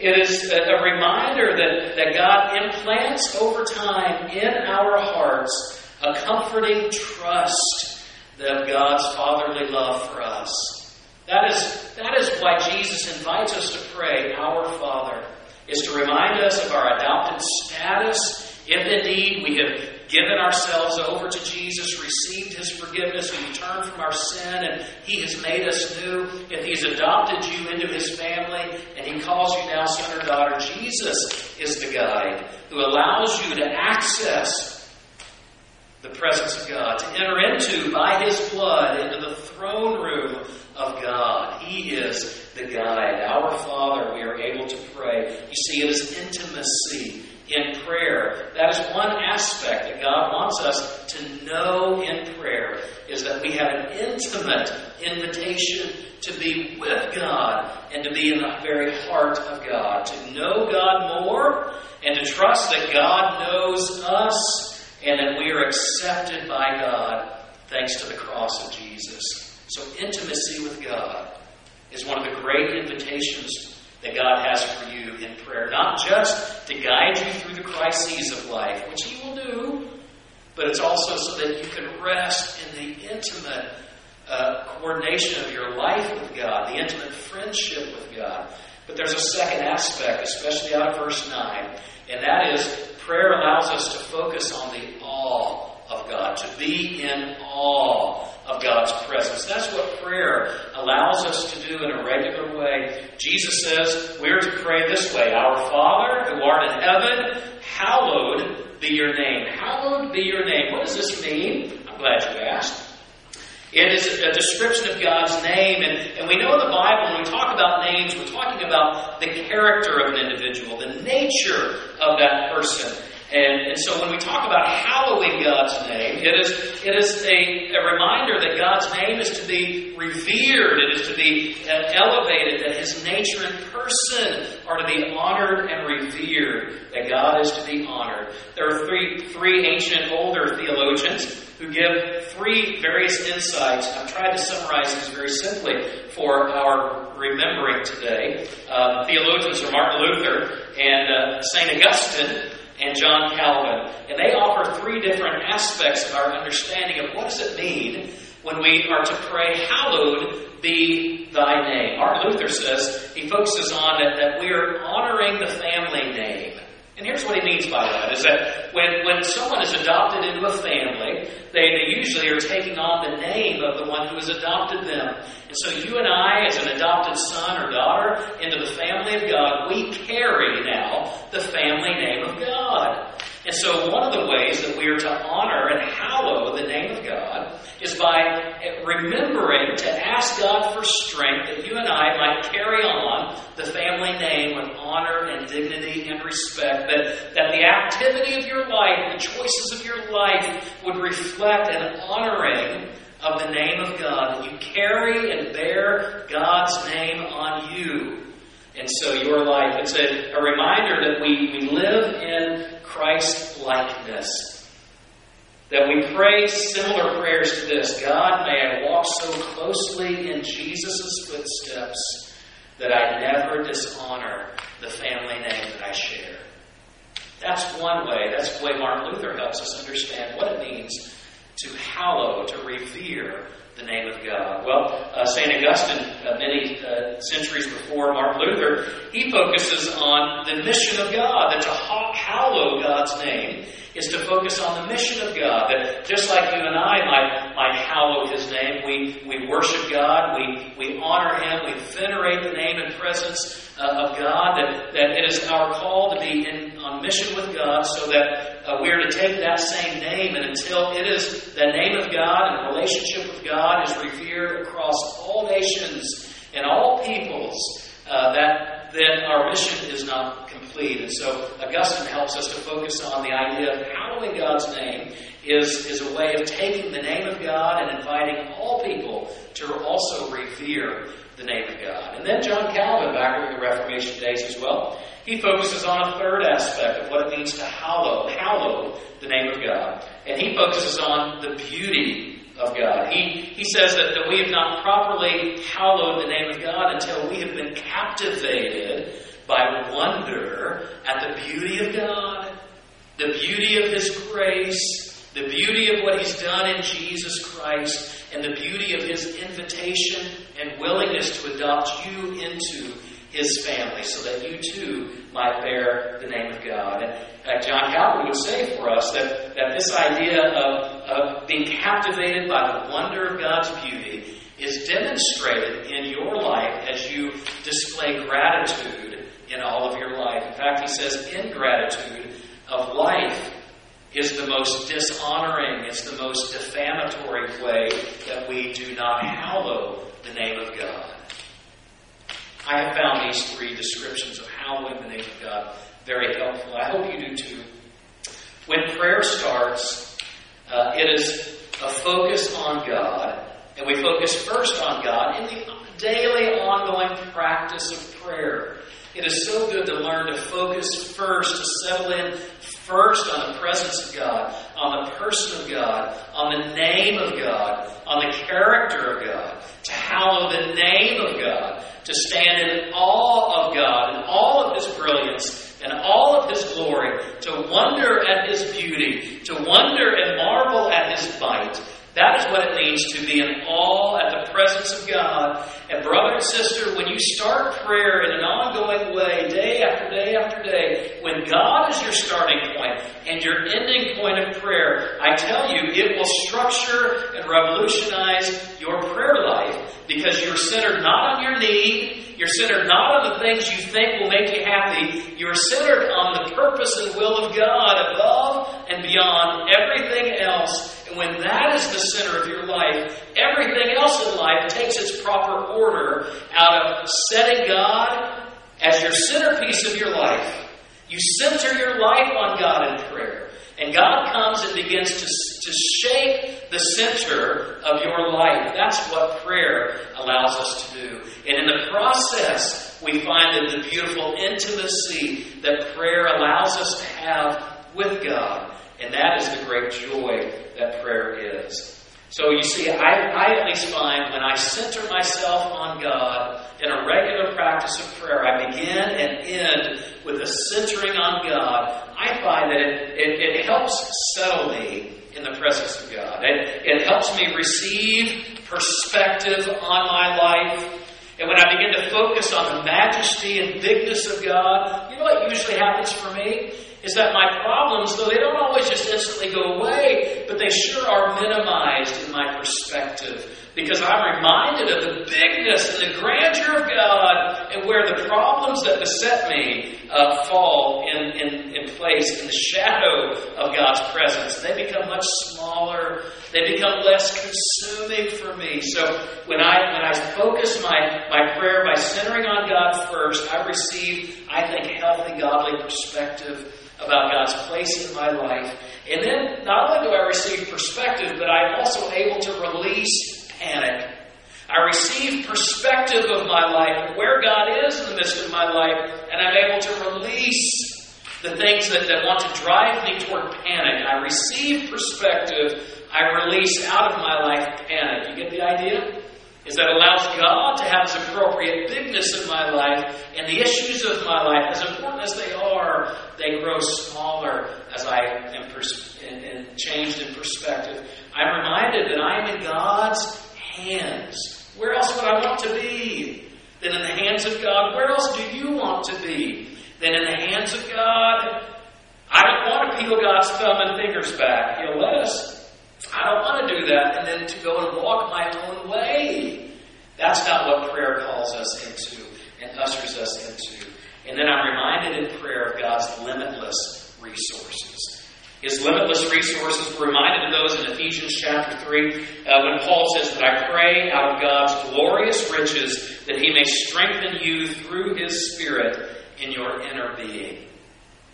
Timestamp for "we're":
104.20-104.40, 118.14-118.26, 559.98-560.08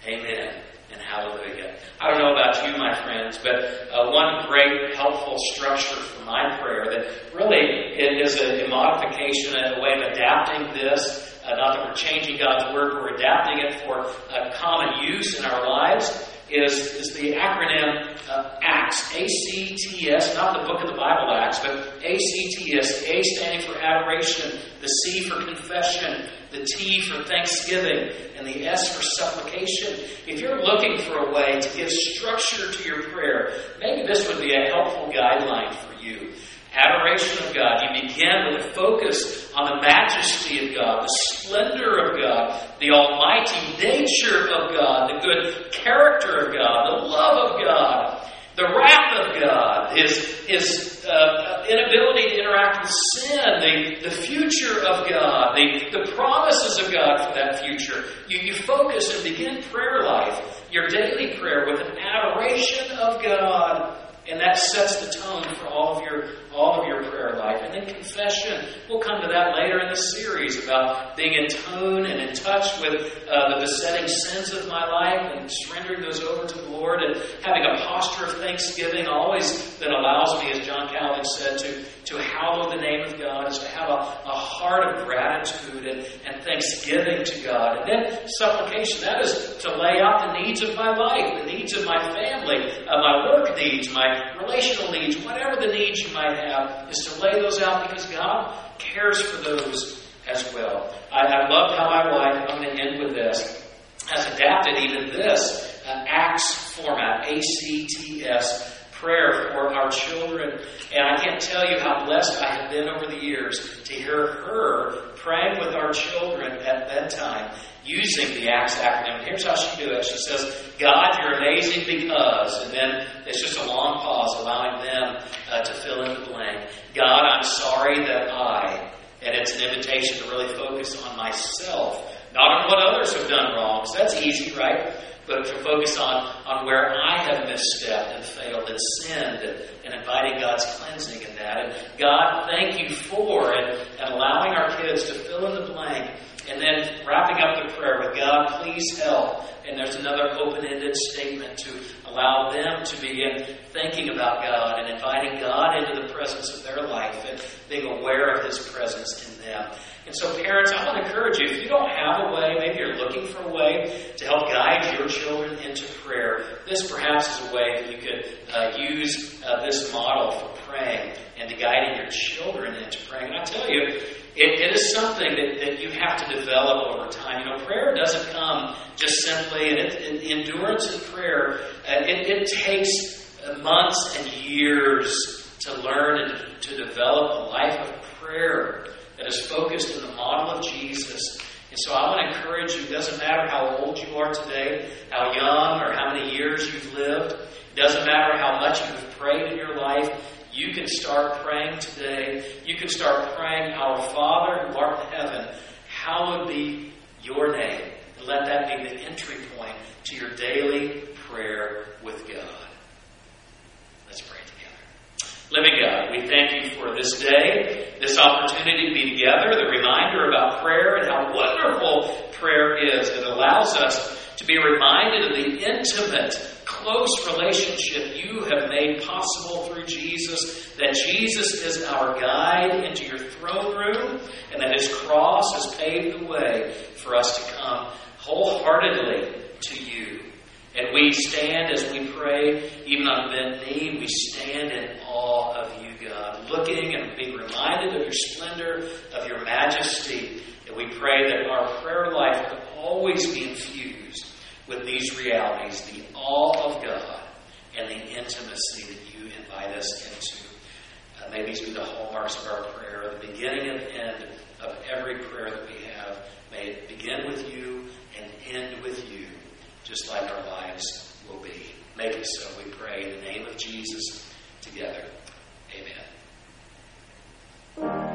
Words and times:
Amen 0.06 0.62
and 0.92 1.00
hallelujah. 1.00 1.76
I 2.00 2.10
don't 2.10 2.18
know 2.18 2.32
about 2.32 2.66
you, 2.66 2.76
my 2.76 2.94
friends, 3.02 3.38
but 3.38 3.90
uh, 3.92 4.10
one 4.10 4.46
great 4.48 4.94
helpful 4.94 5.36
structure 5.52 5.96
for 5.96 6.24
my 6.24 6.58
prayer 6.60 6.86
that 6.90 7.34
really 7.34 7.94
is 7.96 8.36
a, 8.40 8.66
a 8.66 8.68
modification, 8.68 9.54
a 9.54 9.80
way 9.80 9.94
of 9.94 10.12
adapting 10.12 10.72
this. 10.74 11.38
Uh, 11.44 11.54
not 11.54 11.76
that 11.76 11.86
we're 11.86 11.94
changing 11.94 12.38
God's 12.38 12.74
word, 12.74 12.94
we're 12.94 13.14
adapting 13.14 13.58
it 13.58 13.80
for 13.82 14.00
uh, 14.00 14.50
common 14.54 15.06
use 15.06 15.38
in 15.38 15.44
our 15.44 15.68
lives. 15.68 16.29
Is, 16.52 16.72
is 16.96 17.14
the 17.14 17.34
acronym 17.34 18.18
uh, 18.28 18.58
ACTS, 18.60 19.14
A-C-T-S, 19.14 20.34
not 20.34 20.60
the 20.60 20.66
book 20.66 20.82
of 20.82 20.88
the 20.88 20.96
Bible 20.96 21.32
Acts, 21.32 21.60
but 21.60 21.76
A-C-T-S, 22.02 23.04
A 23.04 23.22
standing 23.22 23.60
for 23.60 23.78
adoration, 23.80 24.58
the 24.80 24.88
C 24.88 25.28
for 25.28 25.44
confession, 25.44 26.28
the 26.50 26.64
T 26.64 27.02
for 27.02 27.22
thanksgiving, 27.22 28.12
and 28.36 28.46
the 28.46 28.66
S 28.66 28.96
for 28.96 29.02
supplication. 29.02 29.94
If 30.26 30.40
you're 30.40 30.60
looking 30.60 30.98
for 30.98 31.18
a 31.18 31.32
way 31.32 31.60
to 31.60 31.76
give 31.76 31.88
structure 31.88 32.72
to 32.72 32.88
your 32.88 33.04
prayer, 33.10 33.52
maybe 33.78 34.06
this 34.06 34.26
would 34.26 34.40
be 34.40 34.52
a 34.52 34.70
helpful 34.70 35.12
guideline 35.12 35.72
for 35.74 36.02
you. 36.02 36.32
Adoration 36.80 37.46
of 37.46 37.54
God. 37.54 37.82
You 37.82 38.08
begin 38.08 38.46
with 38.48 38.66
a 38.66 38.74
focus 38.74 39.52
on 39.54 39.66
the 39.68 39.82
majesty 39.82 40.68
of 40.68 40.74
God, 40.74 41.04
the 41.04 41.18
splendor 41.28 41.98
of 41.98 42.20
God, 42.20 42.60
the 42.80 42.90
almighty 42.90 43.76
nature 43.76 44.48
of 44.48 44.72
God, 44.72 45.10
the 45.10 45.20
good 45.20 45.72
character 45.72 46.46
of 46.46 46.54
God, 46.54 47.00
the 47.00 47.06
love 47.06 47.52
of 47.52 47.64
God 47.64 48.20
the 48.60 48.64
wrath 48.76 49.26
of 49.26 49.40
God, 49.40 49.96
his, 49.96 50.44
his 50.46 51.06
uh, 51.08 51.64
inability 51.68 52.28
to 52.28 52.40
interact 52.40 52.82
with 52.82 52.92
sin, 53.14 53.40
the, 53.60 54.08
the 54.08 54.10
future 54.10 54.80
of 54.80 55.08
God, 55.08 55.56
the, 55.56 55.88
the 55.90 56.12
promises 56.12 56.78
of 56.84 56.92
God 56.92 57.26
for 57.26 57.34
that 57.34 57.60
future. 57.60 58.04
You, 58.28 58.38
you 58.40 58.54
focus 58.54 59.14
and 59.14 59.24
begin 59.24 59.62
prayer 59.64 60.02
life, 60.02 60.62
your 60.70 60.88
daily 60.88 61.38
prayer, 61.38 61.64
with 61.66 61.80
an 61.80 61.96
adoration 61.98 62.98
of 62.98 63.22
God. 63.22 63.96
And 64.28 64.38
that 64.40 64.58
sets 64.58 65.06
the 65.06 65.12
tone 65.20 65.42
for 65.54 65.66
all 65.66 65.96
of 65.96 66.02
your 66.04 66.34
all 66.54 66.80
of 66.80 66.86
your 66.86 67.02
prayer 67.04 67.36
life. 67.38 67.60
And 67.62 67.74
then 67.74 67.94
confession. 67.94 68.66
We'll 68.88 69.00
come 69.00 69.20
to 69.22 69.28
that 69.28 69.56
later 69.56 69.80
in 69.80 69.88
the 69.88 69.96
series 69.96 70.62
about 70.62 71.16
being 71.16 71.34
in 71.34 71.48
tune 71.48 72.06
and 72.06 72.20
in 72.20 72.34
touch 72.34 72.80
with 72.80 72.94
uh, 73.28 73.54
the 73.54 73.60
besetting 73.60 74.08
sins 74.08 74.52
of 74.52 74.68
my 74.68 74.86
life 74.86 75.30
and 75.36 75.50
surrendering 75.50 76.02
those 76.02 76.20
over 76.20 76.46
to 76.46 76.58
the 76.58 76.70
Lord 76.70 77.02
and 77.02 77.16
having 77.42 77.64
a 77.64 77.78
posture 77.86 78.26
of 78.26 78.36
thanksgiving 78.38 79.06
always 79.06 79.78
that 79.78 79.90
allows 79.90 80.42
me, 80.42 80.50
as 80.50 80.66
John 80.66 80.88
Calvin 80.88 81.24
said, 81.24 81.58
to, 81.58 81.84
to 82.04 82.22
hallow 82.22 82.70
the 82.70 82.80
name 82.80 83.06
of 83.06 83.18
God, 83.18 83.48
is 83.48 83.58
to 83.58 83.68
have 83.68 83.88
a, 83.88 84.00
a 84.26 84.34
heart 84.34 84.84
of 84.86 85.06
gratitude 85.06 85.86
and, 85.86 86.06
and 86.26 86.42
thanksgiving 86.42 87.24
to 87.24 87.42
God. 87.44 87.78
And 87.78 87.88
then 87.88 88.28
supplication, 88.38 89.02
that 89.02 89.22
is 89.22 89.56
to 89.60 89.70
lay 89.76 90.00
out 90.00 90.26
the 90.26 90.40
needs 90.42 90.62
of 90.62 90.74
my 90.74 90.96
life, 90.96 91.44
the 91.44 91.50
needs 91.50 91.72
of 91.74 91.84
my 91.86 91.98
family, 92.12 92.58
uh, 92.88 92.98
my 92.98 93.30
work 93.30 93.56
needs, 93.56 93.92
my 93.92 94.34
relational 94.40 94.92
needs, 94.92 95.16
whatever 95.24 95.60
the 95.60 95.72
needs 95.72 96.00
you 96.00 96.12
might 96.12 96.36
have, 96.36 96.49
is 96.90 96.98
to 97.06 97.22
lay 97.22 97.40
those 97.40 97.60
out 97.62 97.88
because 97.88 98.06
God 98.06 98.56
cares 98.78 99.20
for 99.22 99.42
those 99.42 100.06
as 100.28 100.52
well. 100.54 100.94
I, 101.12 101.26
I 101.26 101.48
love 101.48 101.76
how 101.76 101.88
my 101.90 102.10
wife, 102.10 102.46
I'm 102.48 102.62
going 102.62 102.76
to 102.76 102.82
end 102.82 103.02
with 103.02 103.14
this, 103.14 103.64
has 104.06 104.26
adapted 104.34 104.76
even 104.78 105.08
this 105.10 105.82
uh, 105.86 106.04
ACTS 106.08 106.74
format, 106.74 107.28
A 107.28 107.40
C 107.40 107.86
T 107.86 108.24
S, 108.26 108.78
prayer 108.92 109.50
for 109.52 109.72
our 109.74 109.90
children. 109.90 110.60
And 110.94 111.02
I 111.08 111.22
can't 111.22 111.40
tell 111.40 111.68
you 111.70 111.78
how 111.78 112.04
blessed 112.04 112.42
I 112.42 112.54
have 112.54 112.70
been 112.70 112.88
over 112.88 113.06
the 113.06 113.22
years 113.22 113.82
to 113.84 113.94
hear 113.94 114.26
her 114.26 115.12
praying 115.16 115.58
with 115.58 115.74
our 115.74 115.92
children 115.92 116.52
at 116.52 116.88
bedtime 116.88 117.54
using 117.84 118.34
the 118.34 118.48
ACTS 118.48 118.76
acronym. 118.76 119.24
Here's 119.24 119.44
how 119.44 119.54
she 119.56 119.84
do 119.84 119.90
it. 119.92 120.04
She 120.04 120.18
says, 120.18 120.72
God, 120.78 121.18
you're 121.20 121.38
amazing 121.38 121.84
because, 121.86 122.64
and 122.64 122.72
then 122.72 123.06
it's 123.26 123.40
just 123.40 123.58
a 123.58 123.66
long 123.66 124.00
pause, 124.00 124.34
allowing 124.40 124.84
them 124.84 125.22
uh, 125.50 125.62
to 125.62 125.74
fill 125.74 126.02
in 126.04 126.20
the 126.20 126.26
blank. 126.26 126.70
God, 126.94 127.22
I'm 127.24 127.42
sorry 127.42 128.04
that 128.06 128.30
I, 128.32 128.92
and 129.22 129.34
it's 129.34 129.56
an 129.56 129.68
invitation 129.68 130.22
to 130.22 130.30
really 130.30 130.54
focus 130.54 131.00
on 131.04 131.16
myself, 131.16 132.16
not 132.34 132.62
on 132.62 132.68
what 132.68 132.78
others 132.82 133.12
have 133.14 133.28
done 133.28 133.54
wrong, 133.54 133.84
So 133.86 133.98
that's 133.98 134.14
easy, 134.22 134.56
right? 134.56 134.94
but 135.30 135.46
to 135.46 135.62
focus 135.62 135.96
on, 135.96 136.26
on 136.44 136.66
where 136.66 136.92
I 136.92 137.22
have 137.22 137.46
misstepped 137.46 138.16
and 138.16 138.24
failed 138.24 138.68
and 138.68 138.78
sinned 139.00 139.62
and 139.84 139.94
inviting 139.94 140.40
God's 140.40 140.64
cleansing 140.76 141.22
in 141.22 141.36
that. 141.36 141.56
And 141.56 141.74
God, 141.98 142.48
thank 142.50 142.80
you 142.80 142.94
for 142.94 143.52
and, 143.54 143.78
and 144.00 144.12
allowing 144.14 144.52
our 144.52 144.76
kids 144.76 145.04
to 145.04 145.14
fill 145.14 145.46
in 145.46 145.54
the 145.62 145.72
blank. 145.72 146.10
And 146.50 146.60
then 146.60 147.06
wrapping 147.06 147.38
up 147.38 147.62
the 147.62 147.74
prayer 147.76 148.00
with 148.00 148.16
God, 148.16 148.60
please 148.60 148.98
help. 148.98 149.44
And 149.64 149.78
there's 149.78 149.94
another 149.94 150.30
open 150.36 150.66
ended 150.66 150.96
statement 150.96 151.56
to 151.58 151.70
allow 152.06 152.50
them 152.50 152.84
to 152.84 153.00
begin 153.00 153.46
thinking 153.72 154.08
about 154.10 154.42
God 154.42 154.80
and 154.80 154.92
inviting 154.92 155.38
God 155.38 155.76
into 155.76 156.02
the 156.02 156.12
presence 156.12 156.52
of 156.52 156.64
their 156.64 156.82
life 156.88 157.24
and 157.28 157.40
being 157.68 157.86
aware 157.86 158.34
of 158.34 158.44
His 158.44 158.58
presence 158.58 159.28
in 159.28 159.44
them. 159.44 159.70
And 160.06 160.16
so, 160.16 160.34
parents, 160.42 160.72
I 160.72 160.84
want 160.84 160.98
to 160.98 161.06
encourage 161.06 161.38
you 161.38 161.46
if 161.46 161.62
you 161.62 161.68
don't 161.68 161.88
have 161.88 162.26
a 162.26 162.34
way, 162.34 162.56
maybe 162.58 162.78
you're 162.78 162.96
looking 162.96 163.28
for 163.28 163.42
a 163.42 163.52
way 163.52 164.12
to 164.16 164.24
help 164.24 164.48
guide 164.48 164.98
your 164.98 165.06
children 165.06 165.56
into 165.58 165.84
prayer, 166.02 166.58
this 166.68 166.90
perhaps 166.90 167.28
is 167.28 167.48
a 167.48 167.54
way 167.54 167.80
that 167.80 167.92
you 167.92 167.98
could 167.98 168.38
uh, 168.52 168.76
use 168.76 169.40
uh, 169.44 169.64
this 169.64 169.92
model 169.92 170.32
for 170.32 170.62
praying 170.62 171.14
and 171.38 171.48
to 171.48 171.56
guiding 171.56 171.96
your 171.96 172.10
children 172.10 172.74
into 172.74 172.98
praying. 173.08 173.28
And 173.28 173.36
I 173.36 173.44
tell 173.44 173.70
you, 173.70 174.00
it, 174.40 174.60
it 174.60 174.74
is 174.74 174.94
something 174.94 175.28
that, 175.28 175.60
that 175.60 175.80
you 175.80 175.90
have 175.90 176.16
to 176.26 176.34
develop 176.34 176.88
over 176.88 177.10
time. 177.10 177.40
You 177.40 177.50
know, 177.50 177.64
prayer 177.64 177.94
doesn't 177.94 178.32
come 178.32 178.74
just 178.96 179.22
simply, 179.22 179.68
and 179.68 179.78
it, 179.78 180.30
endurance 180.30 180.92
in 180.92 181.00
prayer, 181.12 181.60
uh, 181.86 182.00
it, 182.00 182.26
it 182.26 182.46
takes 182.48 182.90
months 183.62 184.16
and 184.18 184.32
years 184.42 185.14
to 185.60 185.80
learn 185.82 186.20
and 186.20 186.62
to 186.62 186.76
develop 186.76 187.32
a 187.32 187.50
life 187.50 187.78
of 187.80 188.02
prayer 188.18 188.86
that 189.18 189.26
is 189.26 189.40
focused 189.46 189.94
on 189.96 190.08
the 190.08 190.16
model 190.16 190.58
of 190.58 190.64
Jesus. 190.64 191.38
And 191.70 191.78
so 191.78 191.92
I 191.92 192.08
want 192.08 192.32
to 192.32 192.38
encourage 192.38 192.72
you, 192.72 192.84
it 192.84 192.90
doesn't 192.90 193.18
matter 193.18 193.46
how 193.48 193.76
old 193.76 193.98
you 193.98 194.16
are 194.16 194.32
today, 194.32 194.90
how 195.10 195.32
young 195.32 195.80
or 195.80 195.92
how 195.92 196.14
many 196.14 196.34
years 196.34 196.72
you've 196.72 196.94
lived, 196.94 197.32
it 197.32 197.76
doesn't 197.76 198.06
matter 198.06 198.38
how 198.38 198.58
much 198.58 198.80
you've 198.80 199.10
prayed 199.18 199.52
in 199.52 199.58
your 199.58 199.76
life, 199.76 200.10
you 200.52 200.72
can 200.72 200.86
start 200.86 201.42
praying 201.44 201.78
today. 201.78 202.60
You 202.64 202.76
can 202.76 202.88
start 202.88 203.34
praying, 203.36 203.72
Our 203.72 204.00
Father 204.10 204.68
who 204.68 204.78
art 204.78 205.06
in 205.06 205.12
heaven, 205.12 205.54
hallowed 205.88 206.48
be 206.48 206.92
your 207.22 207.56
name. 207.56 207.92
And 208.18 208.26
let 208.26 208.46
that 208.46 208.66
be 208.68 208.88
the 208.88 209.02
entry 209.02 209.36
point 209.56 209.76
to 210.04 210.16
your 210.16 210.34
daily 210.34 211.02
prayer 211.28 211.86
with 212.02 212.26
God. 212.26 212.68
Let's 214.06 214.20
pray 214.22 214.38
together. 214.44 215.40
Living 215.52 215.80
God, 215.80 216.10
we 216.10 216.26
thank 216.28 216.52
you 216.52 216.70
for 216.70 216.94
this 216.94 217.20
day, 217.20 217.94
this 218.00 218.18
opportunity 218.18 218.88
to 218.88 218.94
be 218.94 219.10
together, 219.10 219.54
the 219.54 219.70
reminder 219.70 220.28
about 220.28 220.62
prayer 220.62 220.96
and 220.96 221.06
how 221.06 221.32
wonderful 221.34 222.30
prayer 222.32 222.76
is. 222.76 223.08
It 223.08 223.24
allows 223.24 223.76
us 223.76 224.34
to 224.36 224.44
be 224.46 224.58
reminded 224.58 225.30
of 225.30 225.36
the 225.36 225.64
intimate, 225.64 226.34
close 226.82 227.26
relationship 227.26 228.16
you 228.16 228.42
have 228.44 228.68
made 228.68 229.02
possible 229.02 229.64
through 229.66 229.86
Jesus, 229.86 230.72
that 230.76 230.94
Jesus 230.94 231.62
is 231.62 231.84
our 231.84 232.18
guide 232.18 232.84
into 232.84 233.06
your 233.06 233.18
throne 233.18 233.76
room, 233.76 234.20
and 234.52 234.60
that 234.60 234.72
his 234.72 234.88
cross 234.88 235.52
has 235.54 235.74
paved 235.76 236.20
the 236.20 236.26
way 236.26 236.72
for 236.96 237.14
us 237.14 237.36
to 237.36 237.52
come 237.54 237.86
wholeheartedly 238.18 239.32
to 239.60 239.82
you. 239.82 240.20
And 240.76 240.94
we 240.94 241.12
stand 241.12 241.72
as 241.72 241.90
we 241.90 242.06
pray, 242.12 242.70
even 242.86 243.08
on 243.08 243.30
bent 243.30 243.66
knee, 243.66 243.98
we 243.98 244.06
stand 244.06 244.70
in 244.70 245.00
awe 245.06 245.54
of 245.54 245.82
you, 245.82 246.08
God, 246.08 246.48
looking 246.48 246.94
and 246.94 247.16
being 247.16 247.36
reminded 247.36 247.96
of 247.96 248.02
your 248.02 248.12
splendor, 248.12 248.88
of 249.14 249.26
your 249.26 249.44
majesty. 249.44 250.42
And 250.68 250.76
we 250.76 250.86
pray 250.96 251.28
that 251.28 251.50
our 251.50 251.66
prayer 251.82 252.12
life 252.12 252.50
would 252.50 252.62
always 252.76 253.34
be 253.34 253.50
infused 253.50 253.99
with 254.70 254.86
these 254.86 255.18
realities 255.18 255.82
the 255.90 256.02
awe 256.14 256.52
of 256.64 256.82
God 256.82 257.20
and 257.76 257.88
the 257.90 258.16
intimacy 258.16 258.84
that 258.84 259.00
you 259.12 259.26
invite 259.42 259.76
us 259.76 260.06
into. 260.06 260.38
Uh, 261.20 261.30
may 261.30 261.44
these 261.44 261.60
be 261.60 261.72
the 261.72 261.84
hallmarks 261.84 262.36
of 262.36 262.46
our 262.50 262.62
prayer, 262.72 263.12
the 263.20 263.26
beginning 263.26 263.68
and 263.68 263.80
end 263.82 264.26
of 264.62 264.76
every 264.90 265.18
prayer 265.24 265.50
that 265.50 265.66
we 265.68 265.84
have. 265.84 266.18
May 266.52 266.68
it 266.68 266.88
begin 266.88 267.26
with 267.26 267.52
you 267.52 267.84
and 268.18 268.30
end 268.48 268.82
with 268.82 269.10
you, 269.10 269.26
just 269.84 270.08
like 270.08 270.30
our 270.30 270.46
lives 270.46 271.14
will 271.28 271.40
be. 271.40 271.66
Make 271.96 272.16
it 272.16 272.26
so, 272.26 272.48
we 272.62 272.70
pray, 272.70 273.04
in 273.04 273.10
the 273.18 273.22
name 273.22 273.46
of 273.46 273.56
Jesus 273.56 274.32
together. 274.62 275.04
Amen. 277.76 278.09